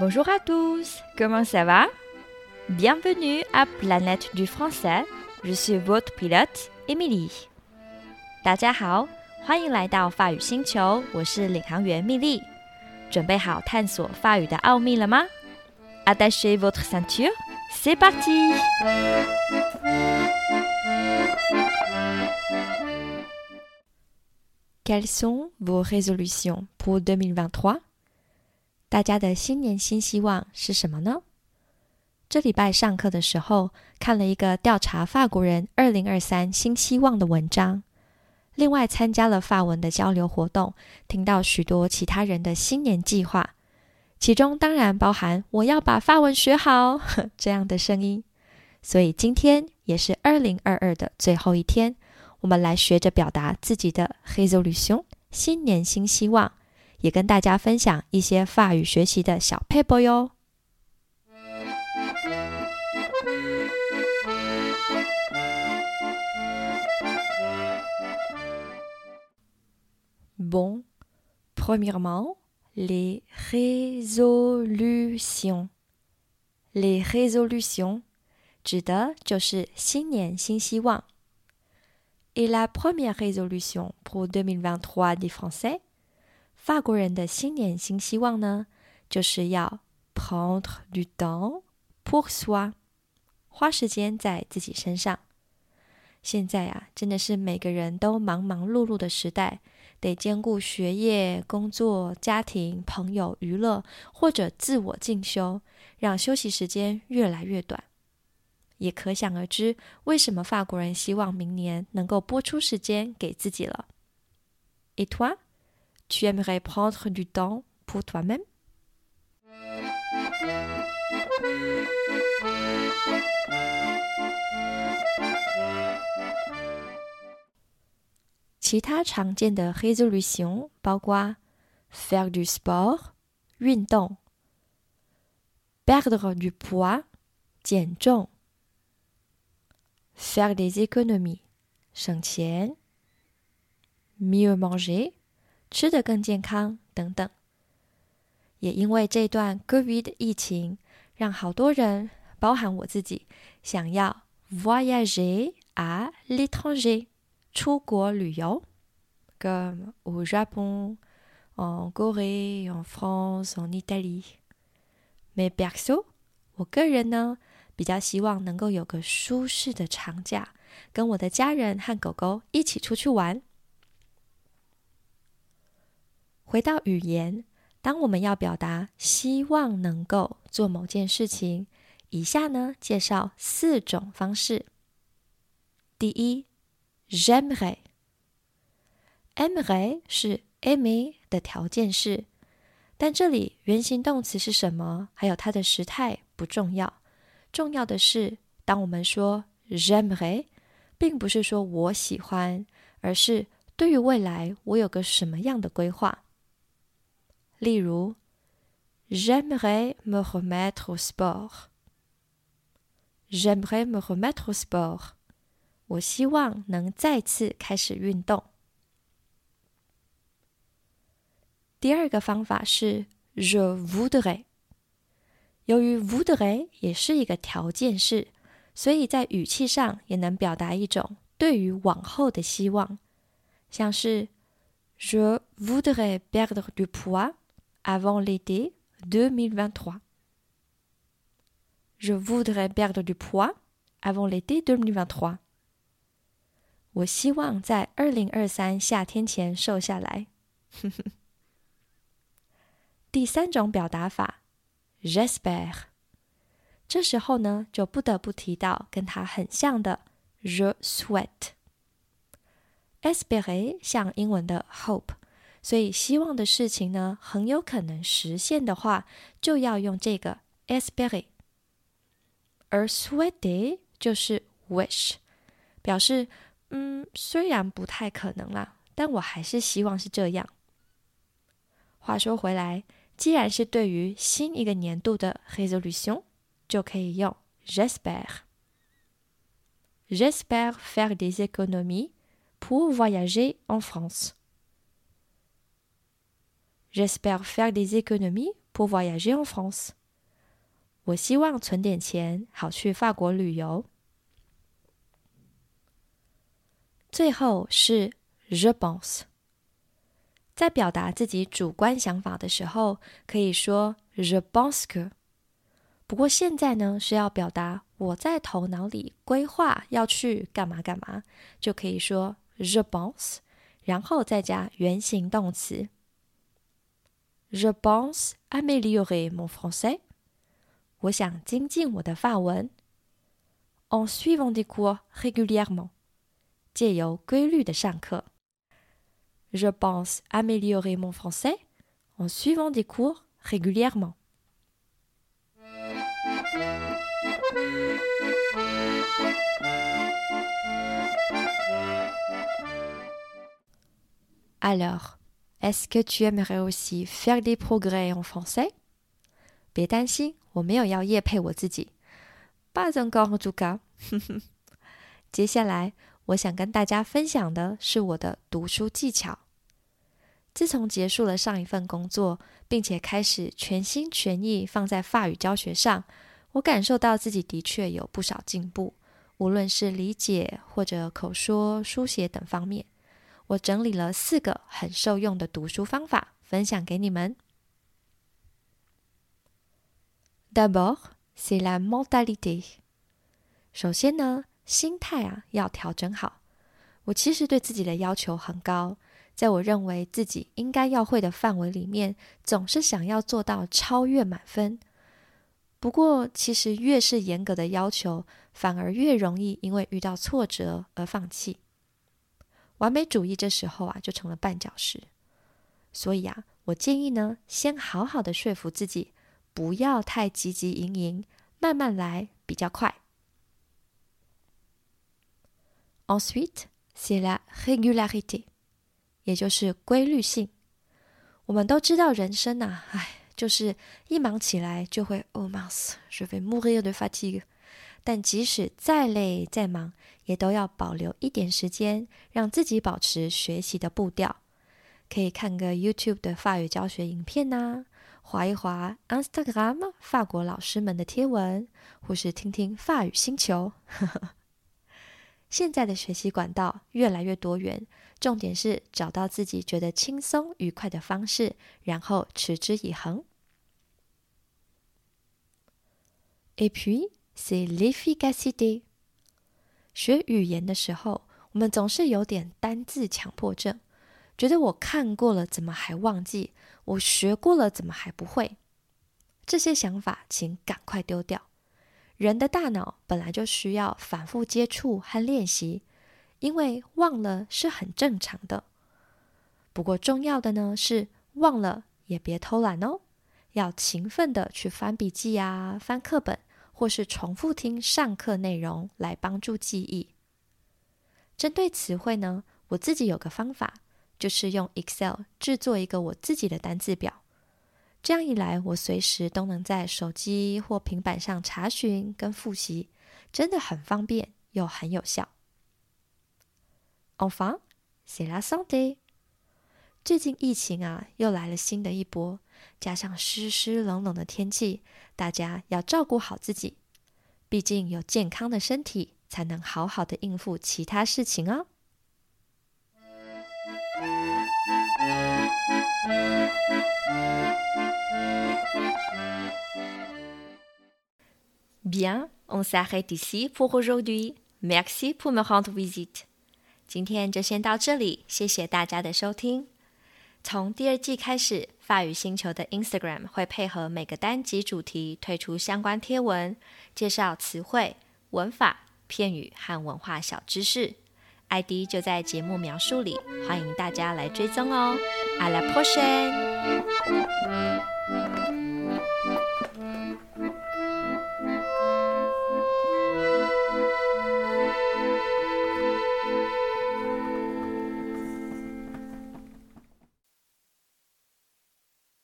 [0.00, 1.86] Bonjour à tous, comment ça va?
[2.68, 5.04] Bienvenue à Planète du Français.
[5.44, 7.30] Je suis votre pilote, Emily.
[8.42, 9.08] 大家好，
[9.46, 12.42] 欢迎来到法语星球，我是领航员蜜莉。
[13.10, 15.24] 准备好探索法语的奥秘了吗？
[16.06, 17.32] Attachez votre ceinture,
[17.72, 18.52] c'est parti!
[24.84, 27.78] Quelles sont vos résolutions pour 2023?
[28.89, 31.21] 大家的新年新希望是什么呢？
[32.27, 37.83] 这礼拜上课的时候看了一个调查法国人二零二三新希望的文章，
[38.55, 40.73] 另外参加了法文的交流活动，
[41.07, 43.51] 听到许多其他人的新年计划，
[44.19, 46.99] 其中当然包含我要把法文学好
[47.37, 48.23] 这样的声音。
[48.81, 51.95] 所以今天也是二零二二的最后一天，
[52.39, 56.51] 我们来学着表达自己的 resolution 新年新希望。
[57.01, 60.31] 也跟大家分享一些法语学习的小配播哟。
[70.37, 70.83] Bon,
[71.55, 72.37] premièrement,
[72.75, 75.69] les résolutions.
[76.73, 78.01] Les résolutions
[78.63, 81.03] 指的就是新年新希望。
[82.35, 85.81] Et la première résolution pour 2023 des Français
[86.69, 88.67] 法国人的新年新希望呢，
[89.09, 89.79] 就是要
[90.13, 90.61] prendre
[90.93, 91.63] du temps
[92.05, 92.73] pour soi，
[93.47, 95.17] 花时间在自己身上。
[96.21, 99.61] 现在啊，真的是每个人都忙忙碌碌的时代，
[99.99, 105.59] 得兼顾学业、工作、家庭、朋友、娱乐或者自我进修，
[105.97, 107.83] 让休息时间越来越短。
[108.77, 113.87] 也可想而知，为什么法国人希望明年能够拨出时间给自己了。
[114.97, 115.35] Et toi?
[116.08, 118.40] Tu aimerais prendre du temps pour toi-même
[128.60, 131.36] 其他常见的 résolution 包括
[131.90, 133.12] faire du sport
[133.60, 134.16] 运动，
[135.86, 137.04] perdre du poids
[137.62, 138.28] 减重，
[140.14, 141.42] faire des économies
[141.92, 142.74] 省钱，
[144.18, 145.12] mieux manger
[145.71, 147.29] 吃得更健康等等，
[148.59, 150.77] 也因为这段 COVID 的疫情，
[151.15, 152.09] 让好多人，
[152.39, 153.27] 包含我自己，
[153.61, 157.07] 想要 voyager à l'étranger，
[157.53, 158.63] 出国旅游
[159.39, 160.97] ，comme au Japon,
[161.55, 164.23] en Corée, en France, en Italie。
[165.35, 166.05] Mais perso，
[166.55, 167.37] 我个人呢，
[167.75, 170.53] 比较希望能够有个舒适的长假，
[170.91, 173.41] 跟我的家人和狗狗一起出去玩。
[176.51, 177.43] 回到语言，
[177.79, 181.67] 当我们要表达希望能够做某件事情，
[182.09, 184.65] 以下呢介绍四种方式。
[185.99, 186.47] 第一
[187.07, 192.25] ，j'aimerais，aimerais 是 aimer 的条件式，
[192.97, 196.91] 但这里原形动词是什么，还有它的时态不重要，
[197.53, 200.45] 重要的是当我们说 j'aimerais，
[200.97, 202.65] 并不是说我喜欢，
[203.01, 203.45] 而是
[203.75, 206.23] 对于未来我有个什么样的规划。
[207.59, 208.15] 例如
[209.09, 211.67] ，J'aimerais me remettre au sport.
[213.29, 215.11] J'aimerais me remettre au sport.
[215.87, 218.43] 我希望能再次开始运动。
[221.79, 223.05] 第二个方法是
[223.35, 224.45] Je voudrais。
[225.65, 228.29] 由于 voudrais 也是一个条件式，
[228.73, 232.99] 所以在语气上也能表达一种对于往后的希望，
[233.69, 234.29] 像是
[234.97, 237.33] Je voudrais perdre du poids。
[237.88, 238.74] avant l'été
[239.06, 240.00] 2023.
[241.98, 243.54] Je voudrais perdre du poids
[244.02, 245.38] avant l'été 2023.
[246.92, 250.26] 我希望在二零二三夏天前瘦下来。
[253.10, 254.42] 第三种表达法，
[255.02, 255.84] j'espère。
[256.86, 260.00] 这时候呢，就不得不提到跟它很像的
[260.42, 265.14] je souhaite。espérer 像英文的 hope。
[265.61, 269.05] 所以，希望的事情呢，很有可能实现的话，
[269.41, 271.25] 就要用这个 espérer。
[272.69, 275.15] 而 souhaiter 就是 wish，
[275.81, 276.27] 表示
[276.69, 280.47] 嗯，虽然不太可能啦，但我还是希望是这样。
[281.97, 282.83] 话说回来，
[283.17, 286.23] 既然是对于新一个年度的 résolution，
[286.67, 287.35] 就可以用
[287.65, 288.43] j'espère。
[290.09, 292.11] J'espère faire des économies
[292.59, 294.29] pour voyager en France.
[296.91, 299.89] J'espère faire des économies pour voyager en France。
[301.05, 303.85] 我希望存点钱，好去法国旅游。
[307.11, 308.11] 最后是
[308.49, 309.21] je pense。
[310.55, 315.11] 在表达自己主观想法的时候，可以说 je pense que。
[316.05, 321.23] 不过现在呢，是要表达我在头脑里规划要去干嘛干嘛，
[321.59, 323.37] 就可以说 je pense，
[323.83, 325.89] 然后再加原形动词。
[327.51, 330.01] Je pense améliorer mon français。
[331.01, 332.69] 我想精进我的法文。
[333.89, 335.89] En suivant des cours régulièrement。
[336.73, 338.23] 借由规律的上课。
[339.51, 341.57] Je pense améliorer mon français
[342.17, 344.15] en suivant des cours régulièrement.
[354.61, 355.18] Alors,
[355.61, 358.71] est-ce que tu aimerais aussi faire des progrès en français?
[362.73, 363.79] Pas encore en tout cas.
[365.31, 365.93] 接下来
[366.27, 369.39] 我想跟大家分享的是我的读书技巧。
[370.53, 376.03] 自从结束了上一份工作，并且开始全心全意放在法语教学上，
[376.53, 378.93] 我感受到自己的确有不少进步，
[379.37, 382.85] 无论是理解或者口说、书写等方面。
[383.49, 387.35] 我整理了四个很受用的读书方法，分享给你们。
[390.53, 390.97] D'abord,
[391.37, 392.63] c'est la mentalité。
[393.71, 394.45] 首先呢。
[394.65, 396.41] 心态啊，要调整好。
[397.05, 398.97] 我其实对自己的要求很高，
[399.33, 404.79] 在我认为自己应该要会的范围里面，总是想要做到超越满分。
[405.79, 411.57] 不过，其实越是严格的要求，反而越容易因为遇到挫折而放弃。
[412.79, 415.03] 完美主义这时候啊，就成了绊脚石。
[415.93, 419.13] 所以啊，我建议呢，先好好的说服自己，
[419.53, 421.23] 不要太急急营营，
[421.59, 422.95] 慢慢来比较快。
[426.07, 426.65] Ensuite,
[426.95, 428.45] c'est la régularité，
[429.23, 430.49] 也就是规律性。
[431.45, 433.75] 我们都知道人生呐，唉，就是
[434.07, 437.43] 一忙起来就会 oh mince，je vais mourir de fatigue。
[438.03, 439.93] 但即使再累再忙，
[440.25, 444.37] 也都要保留一点时间，让自己保持学习的步调。
[445.09, 447.85] 可以看个 YouTube 的法语教学影片呐，
[448.21, 451.67] 划一划 Instagram 法国老师们的贴文，
[452.01, 453.71] 或是听听法语星球。
[455.49, 457.87] 现在的学习管道越来越多元，
[458.19, 463.23] 重点是找到自己觉得轻松愉快的方式，然后持之以恒。
[466.55, 467.09] Et puis
[467.39, 468.81] c'est l'efficacité。
[469.93, 471.21] 学语言的时候，
[471.53, 473.79] 我们总是有点单字强迫症，
[474.37, 476.51] 觉得我看过了怎么还忘记？
[476.83, 478.57] 我学过了怎么还不会？
[479.45, 481.43] 这些想法，请赶快丢掉。
[482.17, 485.83] 人的大脑本来就需要反复接触和练习，
[486.39, 488.65] 因为忘了是很正常的。
[489.71, 492.99] 不过重要的呢是忘了也别偷懒哦，
[493.53, 496.37] 要勤奋的去翻笔记啊、翻课本，
[496.79, 500.15] 或是重复听上课内容来帮助记忆。
[501.35, 503.73] 针对词汇呢，我自己有个方法，
[504.17, 507.21] 就是用 Excel 制作一个我自己的单字表。
[508.01, 512.87] 这样一来，我随时都能在手机或平板上查询跟复习，
[513.33, 515.27] 真的很方便又很有效。
[517.17, 517.59] Enfin,
[518.07, 518.95] c'est la santé。
[520.05, 522.39] 最近疫情啊，又来了新的一波，
[522.79, 524.81] 加上湿湿冷冷的天气，
[525.15, 526.77] 大家要照顾好自己。
[527.49, 531.65] 毕竟有健康的身体，才能好好的应付其他事情哦。
[541.83, 544.35] Bien, on s'arrête ici pour aujourd'hui.
[544.61, 546.21] Merci pour me rendre visite.
[546.87, 549.67] 今天就先到这里，谢谢大家的收听。
[550.41, 556.55] 从第二季开始，法语星球的 Instagram 会配合每个单集主题推出相关贴文，
[556.95, 557.95] 介绍词汇、
[558.31, 560.95] 文法、片语和文化小知识。
[561.49, 564.95] ID 就在节目描述里，欢迎大家来追踪哦。
[565.39, 566.31] À la prochaine!